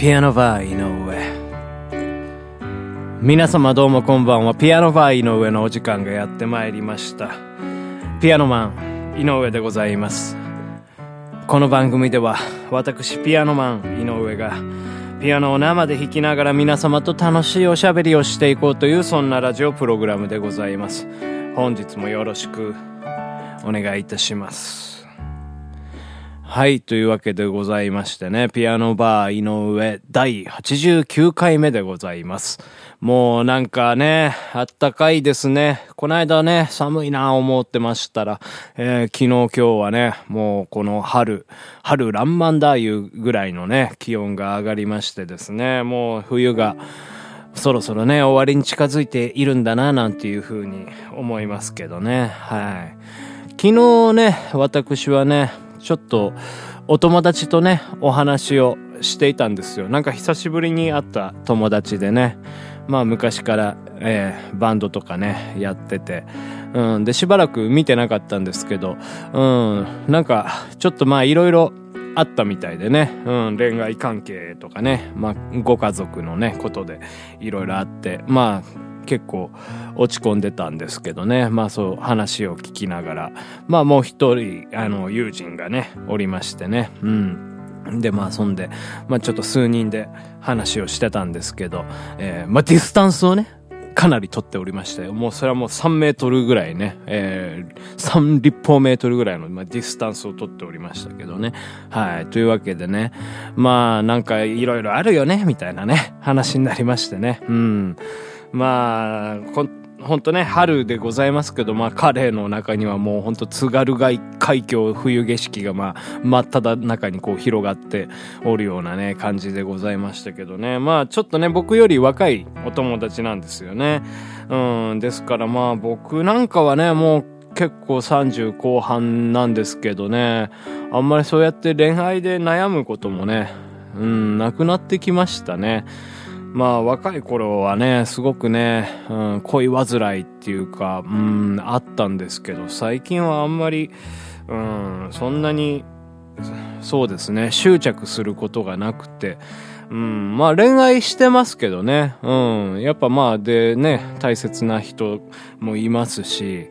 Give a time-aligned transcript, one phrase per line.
[0.00, 1.20] ピアノバー井上。
[3.20, 4.54] 皆様どうもこんばんは。
[4.54, 7.32] ピアノバー井上のお時間がやってまいりました。
[8.22, 10.38] ピアノマン井上でございます。
[11.46, 12.38] この番組では
[12.70, 14.54] 私ピアノマン井上が
[15.20, 21.06] ピアノを生で弾きながら皆様と楽しいおしゃべりをしていこうというそんなラジオプログラムでございます。
[21.54, 22.74] 本日もよろしく
[23.64, 24.89] お願いいたします。
[26.52, 32.58] はい、というわけでございましてね、ピアノバー井上第89回目でございます。
[32.98, 35.86] もうなんかね、あったかいですね。
[35.94, 38.40] この間ね、寒いなぁ思ってましたら、
[38.76, 41.46] えー、昨日今日はね、もうこの春、
[41.84, 46.74] 春爛漫だいうぐらいのね、気温が上がりましてですね、もう冬が、
[47.54, 52.26] そろそろね、終わりに近づいているんだな、なんていうふうに思いますけどね。
[52.26, 52.96] はい。
[53.50, 56.32] 昨日ね、私はね、ちょっと
[56.86, 59.88] お友達とね、お話をしていたんですよ。
[59.88, 62.38] なんか久しぶりに会った友達でね、
[62.88, 66.24] まあ昔から、えー、バンドとかね、やってて、
[66.74, 68.96] うん、で、しばらく見てなかったんですけど、
[69.32, 71.72] うん、なんか、ちょっとまあいろいろ
[72.14, 77.00] あったみたいでね、うん、恋愛関係とかね、まあ、ご家族のね、ことで
[77.40, 79.50] いろいろあって、まあ、結構
[79.96, 81.48] 落ち込んでたんですけどね。
[81.48, 83.32] まあそう話を聞きながら。
[83.66, 86.90] まあもう一人、あの、友人がね、おりましてね。
[87.02, 88.00] うん。
[88.00, 88.70] で、まあそんで、
[89.08, 90.08] まあちょっと数人で
[90.40, 91.84] 話をしてたんですけど、
[92.18, 93.48] えー、まあディスタンスをね、
[93.96, 101.52] かなり取っておりまして、もうそれはもう3メートルぐらいね、えー、3立方メートルぐらいの、まあ、ディスタンスを取っておりましたけどね。
[101.90, 102.26] はい。
[102.26, 103.10] というわけでね、
[103.56, 107.40] まあなんかいろいろあるよね、みたいなね、話になりましてね。
[107.48, 107.96] うん。
[108.52, 109.38] まあ、
[110.02, 114.18] ほんとね、春でございますけど、まあ彼の中にはもうほんと津軽海
[114.62, 118.08] 峡冬景色がまあ真っ只中にこう広がって
[118.44, 120.78] おるようなね、感じでございましたけどね。
[120.78, 124.02] まあちょっとね、僕より若いお友達なんですよね。
[124.48, 127.24] うん、ですからまあ僕なんかはね、もう
[127.54, 130.50] 結構30後半なんですけどね、
[130.92, 133.52] あんまりそうやって恋愛で悩むこともね、
[133.94, 135.84] うん、なくなってきましたね。
[136.52, 143.90] まあ若い頃はね、すごくね、うん、恋煩いっていうか、うん、あったんですけど、最近はあんまり、
[144.48, 145.84] うん、そんなに、
[146.80, 149.38] そうですね、執着することがなくて、
[149.90, 155.20] うん、まあ恋愛してますけどね、うん、やっぱまあでね、大切な人
[155.60, 156.68] もいますし、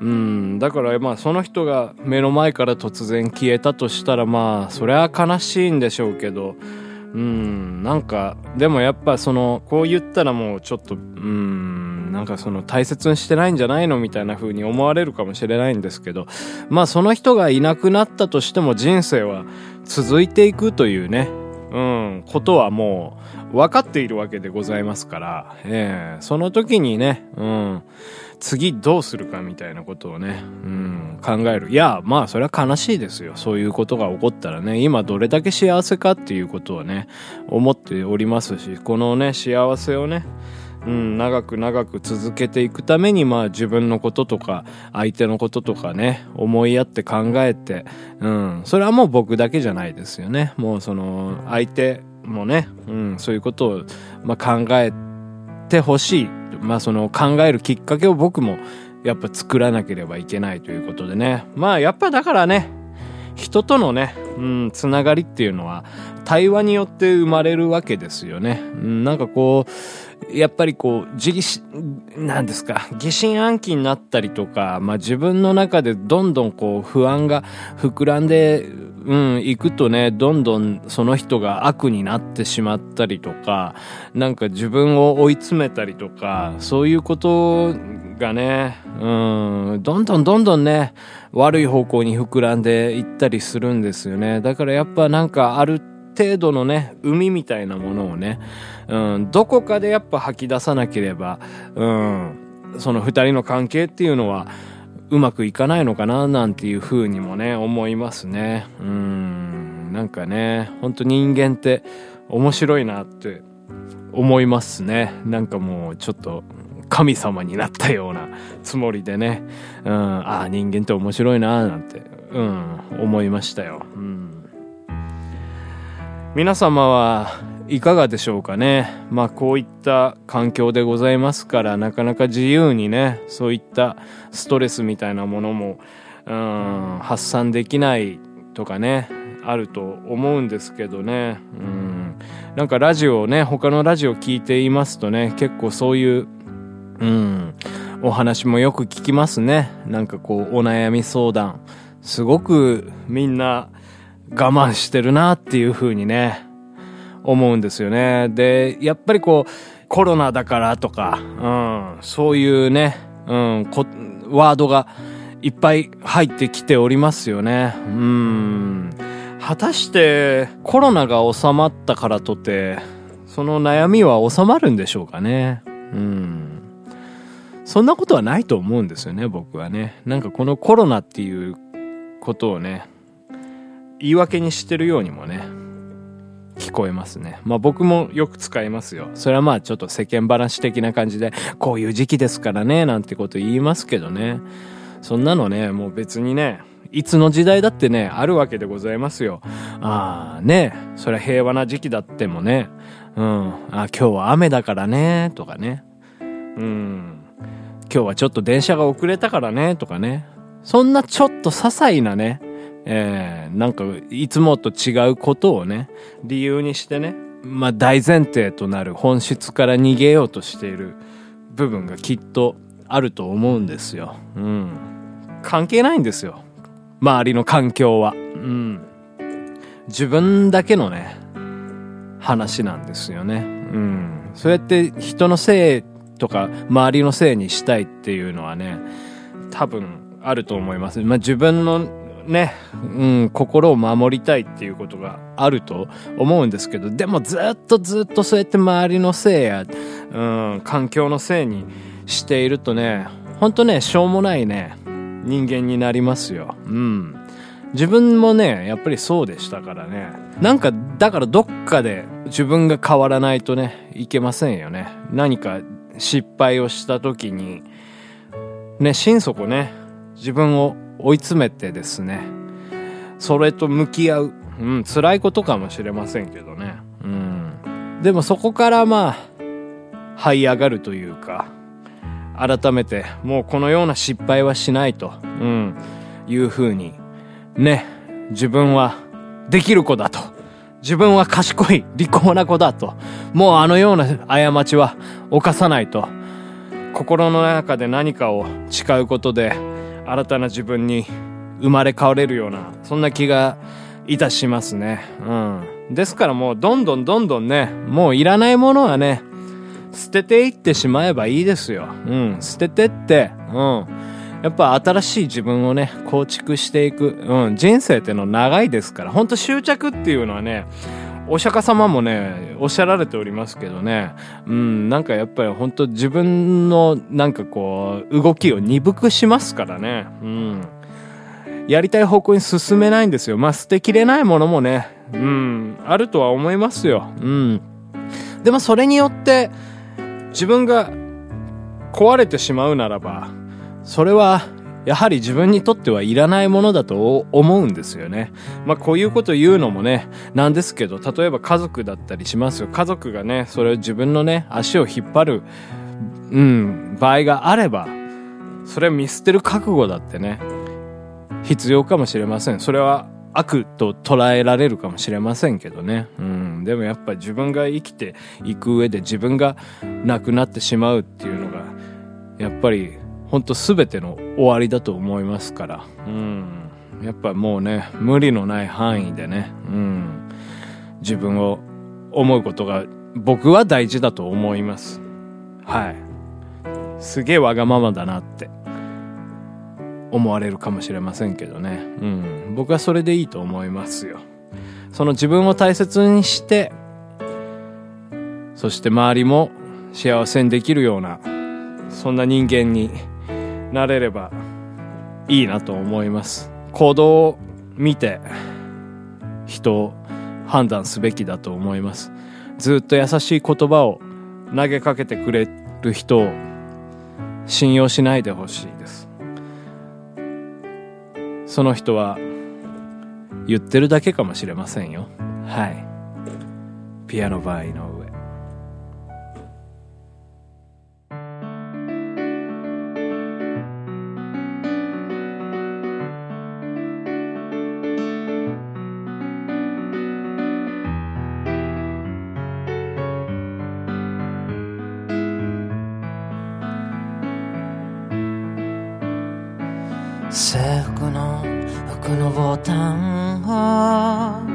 [0.00, 6.56] うん、だからまあその人が目の前から突然消えたとしたらまあそれは悲しいんでしょうけど、
[7.12, 16.26] うんなんかでもやっぱそのこう言ったらもうちょっとうんなんかその大切にしてないんじゃないのみたいな風に思われるかもしれないんですけど
[16.68, 19.44] まあその人がいなくなったとしても人生は
[19.84, 21.28] 続いていくというね
[21.72, 23.18] うんことはも
[23.52, 27.82] う分かっているわけでございますからえー、その時にねうん
[28.40, 30.89] 次どうするかみたいなことをね、うん、
[31.20, 31.70] 考える。
[31.70, 33.32] いや、まあそれは悲しいですよ。
[33.36, 37.08] そういうことが起こったらね、今どれだけ幸せかっていうことをね、
[37.48, 40.24] 思っておりますし、このね、幸せをね、
[40.86, 47.84] うん、長く長く続けていくために、まあ自分のこととか、相手のこととかね、思いやって考えて、
[48.20, 50.54] うん、それはもう僕だけじゃないですよね。
[50.56, 53.82] もうその、相手もね、うん、そういうことを、
[54.24, 54.92] まあ、考え
[55.68, 56.28] てほしい。
[56.60, 58.58] まあその考えるきっかけを僕も
[59.04, 61.46] やっぱ作らなければいけないということでね。
[61.54, 62.68] まあやっぱだからね、
[63.34, 65.84] 人とのね、うん、つながりっていうのは
[66.24, 68.60] 対話によって生まれるわけですよね。
[68.74, 71.62] うん、なんかこう、やっぱりこう、自己、
[72.16, 77.42] なんですか、疑心暗鬼になったりとか、まあ自分の中でどんどんこう不安が
[77.78, 78.68] 膨らんで
[79.04, 83.74] うん、行くとね、どんどんその人が悪になってしまったりとか、
[84.14, 87.74] なんか自分を追い詰めたりとか、そういうこと
[88.20, 90.94] がね、うん、どんどんどんどんね、
[91.32, 94.40] 悪い方向に膨らんでいったりするんですよね。
[94.40, 95.80] だからやっぱなんかある
[96.16, 98.38] 程度のね、海みたいなものをね、
[98.86, 101.40] うん、どこかでやっぱ吐き出さなければ、
[101.74, 102.36] うん、
[102.78, 104.46] その二人の関係っていうのは、
[105.10, 108.66] うまくいかないのかななんていう風にもね、思いますね。
[108.80, 111.82] うん、なんかね、ほんと人間って
[112.28, 113.42] 面白いなって
[114.12, 115.12] 思いますね。
[115.24, 116.44] なんかもうちょっと
[116.90, 118.28] 神様になったような
[118.62, 119.42] つもりでね、
[119.84, 122.02] うん、ああ、人間って面白いななんて、
[122.32, 123.86] うん、思いましたよ。
[123.94, 124.44] うん、
[126.34, 128.92] 皆様はいかがでしょうかね。
[129.10, 133.96] まあこういった環境でございますからなかなか自由にね、そういった
[134.32, 135.78] ストレスみたいなものも、
[136.26, 138.18] うん、発散できない
[138.54, 139.08] とかね
[139.44, 141.38] あると思うんですけどね。
[141.58, 142.16] うん。
[142.56, 146.28] なんかラジオをね他のラジオ聞いていますとね結構そういう
[147.00, 147.54] うん
[148.02, 151.60] お話もよく聞きますねなんかこうお悩み相談
[152.02, 153.70] すごくみんな
[154.30, 156.46] 我慢してるなっていう風にね
[157.24, 159.50] 思うんですよねでやっぱりこう
[159.88, 161.18] コロナだからとか、
[161.96, 163.84] うん、そういうね、うん、こ
[164.28, 164.86] ワードが
[165.42, 167.74] いっぱい入ってきておりますよね。
[167.86, 168.90] うん。
[169.40, 172.78] 果たしてコロナが収まったからとて、
[173.26, 175.62] その悩みは収まるんでしょうかね。
[175.66, 176.59] うん。
[177.70, 179.94] そんなことはないと思うんですよね、僕はね。
[180.04, 181.54] なんかこのコロナっていう
[182.20, 182.88] ことをね、
[184.00, 185.44] 言い訳にしてるようにもね、
[186.56, 187.38] 聞こえますね。
[187.44, 189.08] まあ僕もよく使いますよ。
[189.14, 194.40] それはまあちょっと世間話的な感じで、こういう時期ですからね、なんてこと言いますけどね。
[195.00, 196.58] そんなのね、もう別にね、
[196.90, 199.42] いつの時代だってね、あるわけでございますよ。
[199.80, 202.68] ああ、ね、それは平和な時期だってもね、
[203.14, 205.84] うん、あ今日は雨だからね、とかね。
[206.20, 207.20] うん、
[207.92, 210.24] 今日はちょっと電車が遅れたからね、とかね。
[210.62, 212.40] そんなちょっと些細なね、
[212.84, 215.90] えー、なんかいつもと違うことをね、
[216.22, 220.94] 理由にしてね、まあ大前提となる本質から逃げようとしている
[221.54, 222.56] 部分がきっと
[222.86, 224.16] あると思うんですよ。
[224.36, 224.70] うん。
[225.42, 226.44] 関係ないんですよ。
[227.00, 228.12] 周りの環境は。
[228.12, 228.80] うん。
[229.88, 231.16] 自分だけのね、
[232.20, 233.44] 話なんですよね。
[233.72, 234.30] うん。
[234.34, 235.89] そうやって人のせい
[236.20, 238.78] とか周りのせいにしたいっていうのはね、
[239.50, 241.00] 多分あると思います。
[241.00, 241.88] まあ自分の
[242.26, 249.64] ね、うん、心を守りたいっていうことがあると思うんですけど、でもずっとずっとそうやって周りのせいや、
[250.12, 250.20] う
[250.56, 251.64] ん、環境のせいに
[252.06, 253.06] しているとね、
[253.40, 254.76] ほんとね、しょうもないね、
[255.24, 256.54] 人間になりますよ。
[256.66, 257.16] うん。
[257.72, 260.08] 自分もね、やっぱりそうでしたからね。
[260.40, 264.88] なんか、だからどっかで自分が変わらないとね、いけませんよね。
[265.12, 265.60] 何か
[266.00, 267.62] 失敗をした時に、
[268.80, 269.72] ね、心底ね、
[270.16, 272.22] 自分を追い詰めてですね、
[273.18, 274.32] それと向き合う。
[274.60, 276.76] うん、辛いことかもしれませんけどね。
[277.02, 278.00] うん。
[278.02, 279.16] でもそこからまあ、
[280.18, 281.46] 這い上がるというか、
[282.36, 285.76] 改めて、もうこのような失敗はしないと、うん、
[286.26, 286.94] いう風に、
[287.56, 287.86] ね、
[288.30, 288.96] 自分は
[289.48, 290.39] できる子だと。
[290.82, 292.94] 自分は賢い、利口な子だと。
[293.34, 294.96] もうあのような過ちは
[295.30, 296.08] 犯さないと。
[296.94, 299.52] 心の中で何かを誓うことで、
[300.06, 301.06] 新たな自分に
[301.60, 303.56] 生まれ変われるような、そんな気が
[304.06, 305.04] いたしますね。
[305.26, 305.94] うん。
[305.94, 309.22] ですからもうどんどんどんどんね、もういらないものはね、
[309.92, 311.88] 捨てていってしまえばいいですよ。
[312.06, 312.36] うん。
[312.40, 313.86] 捨ててって、うん。
[314.42, 317.08] やっぱ新しい自分をね、構築していく。
[317.08, 317.56] うん。
[317.56, 320.66] 人生っての長いですから、ほんと執着っていうのはね、
[321.28, 324.12] お釈迦様もね、おっしゃられておりますけどね、
[324.46, 330.68] うん、なんかやっぱり本当自分のなんかこう、動きを鈍くしますからね、うん。
[331.68, 333.38] やりたい方向に進めないんですよ。
[333.38, 337.12] まあ捨てきれないものもね、うん、あるとは思いますよ。
[337.20, 337.60] うん。
[338.42, 339.50] でもそれによって、
[340.30, 340.90] 自分が
[341.92, 343.28] 壊れてしまうならば、
[343.82, 344.42] それは
[344.86, 348.32] やはり自分にとってはいらないものだと思うんですよね。
[348.66, 352.68] まあこういうこと言うのもね、なんですけど、例えば家族だったりしますよ。
[352.68, 355.42] 家族がね、それを自分のね、足を引っ張る、
[356.30, 357.88] うん、場合があれば、
[358.64, 360.40] それを見捨てる覚悟だってね、
[361.42, 362.60] 必要かもしれません。
[362.60, 366.08] それは悪と捉えられるかもしれませんけどね。
[366.18, 366.64] うん。
[366.64, 369.56] でもやっぱり自分が生きていく上で自分が
[370.04, 371.64] 亡くなってしまうっていうのが、
[372.38, 372.99] やっぱり
[373.30, 376.70] 本当全ての終わりだと思いますから、うん。
[377.02, 380.28] やっぱもうね、無理のない範囲でね、うん。
[381.00, 381.60] 自分を
[382.12, 382.84] 思うことが
[383.14, 385.00] 僕は大事だと思います。
[385.64, 385.96] はい。
[386.98, 388.50] すげえわがままだなって
[390.10, 391.80] 思われるかもしれませんけどね。
[392.00, 392.54] うん。
[392.56, 394.18] 僕はそれでいいと思いますよ。
[394.92, 396.72] その自分を大切にして、
[398.56, 399.50] そして周りも
[399.92, 401.20] 幸せにできるような、
[401.88, 402.90] そんな人間に
[403.72, 404.30] なれれば
[405.28, 406.50] いいなと思います。
[406.72, 407.38] 行動を
[407.76, 408.20] 見て
[409.46, 409.94] 人を
[410.46, 412.12] 判断すべきだと思います。
[412.58, 414.00] ずっと優しい言葉を
[414.54, 415.48] 投げかけてくれ
[415.82, 416.30] る人を
[417.46, 419.08] 信用しないでほしいです。
[421.46, 422.18] その人は
[423.46, 425.08] 言ってるだけかもしれませんよ。
[425.46, 425.86] はい。
[427.06, 427.99] ピアノバーイの
[450.30, 451.42] 制服の
[451.88, 454.46] 服のボタンを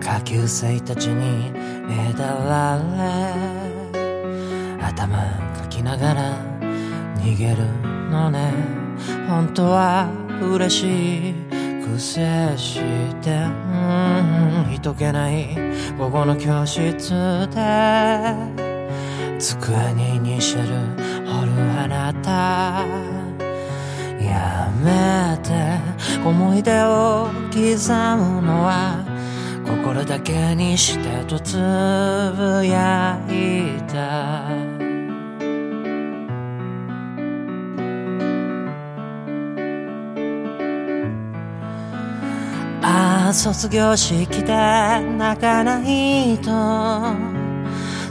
[0.00, 2.78] 下級生たちにねだら
[4.76, 5.16] れ頭
[5.58, 6.36] かきながら
[7.16, 7.64] 逃げる
[8.10, 8.52] のね。
[9.26, 10.10] 本当は
[10.42, 11.34] 嬉しい
[11.82, 12.80] 癖し
[13.22, 13.36] てう
[14.66, 15.56] ん人気ない
[15.96, 17.10] 午後の教室
[17.48, 18.34] で
[19.38, 20.68] 机にイニシャル
[21.26, 23.19] 掘るあなた。
[24.30, 25.80] やめて
[26.24, 29.04] 思い出を刻むのは
[29.66, 34.70] 心だけにしてとつぶやいた。
[42.82, 44.52] ああ卒業式で
[45.18, 46.50] 泣かないと。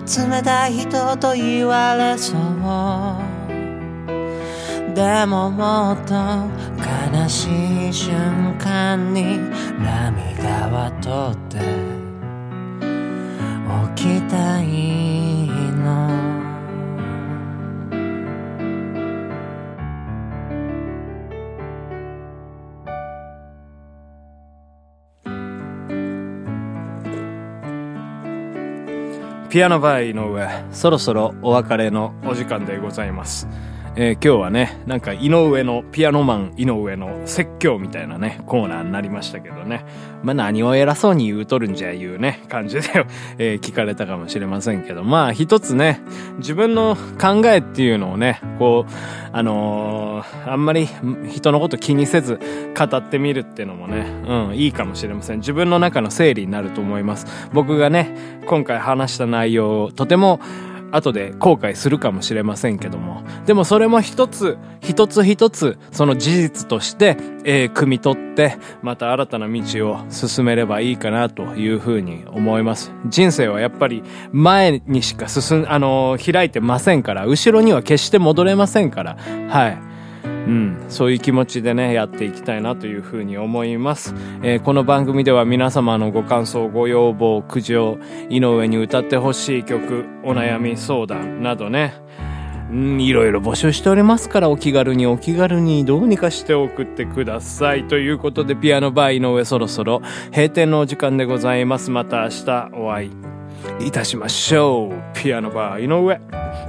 [0.09, 3.28] 冷たい人と言われそう。
[4.99, 7.47] でももっと悲し
[7.87, 9.37] い瞬間に
[9.79, 11.57] 涙は取って
[13.65, 16.09] おきたいの
[29.49, 33.47] ピアノバー井上、そろそろお別れのお時間でございます。
[33.95, 39.85] えー今日はね、なんか井上の、ピアノマン井上の説教みたいなね、コーナーになりましたけどね。
[40.23, 42.87] まあ何を偉そうに言うとるんじゃいうね、感じで、
[43.39, 46.01] えー聞かれたかもしれませんけど、まあ一つね、
[46.37, 48.91] 自分の考えっていうのをね、こう、
[49.31, 50.87] あのーあんまり
[51.31, 52.39] 人のこと気にせず
[52.77, 55.39] 語ってみるっていうのもね、うん、いいかもしれません。
[55.39, 57.25] 自分の中の整理になると思います。
[57.53, 58.15] 僕がね、
[58.45, 60.39] 今回話した内容をとても
[60.91, 63.23] 後で後悔するかもしれませんけども。
[63.45, 72.91] でもそれも一つ、一つ一つ、その事実として、えー、汲み取って、また新たな道を進めればいいかなというふうに思います。
[73.07, 79.17] 人生はやっぱり前にしか進ん、あのー開いてませんから、後ろには決して戻れませんから、
[79.49, 79.88] はい。
[80.23, 84.15] うん、そういう気持ちでね、やっていきたいなというふうに思います。
[84.41, 87.97] えーこの番組では皆様のご感想、ご要望、苦情、
[88.29, 91.93] 井上に歌ってほしい曲、お悩み相談などね、
[92.71, 97.87] うん、いろいろ募集しておりますから、お気軽にお気軽にどうにかして送ってください。
[97.87, 101.89] ということで、ピアノバー井上そろそろ閉店のお時間でございます。
[101.89, 105.19] また明日お会いいたしましょう。
[105.19, 106.68] ピアノバー井上。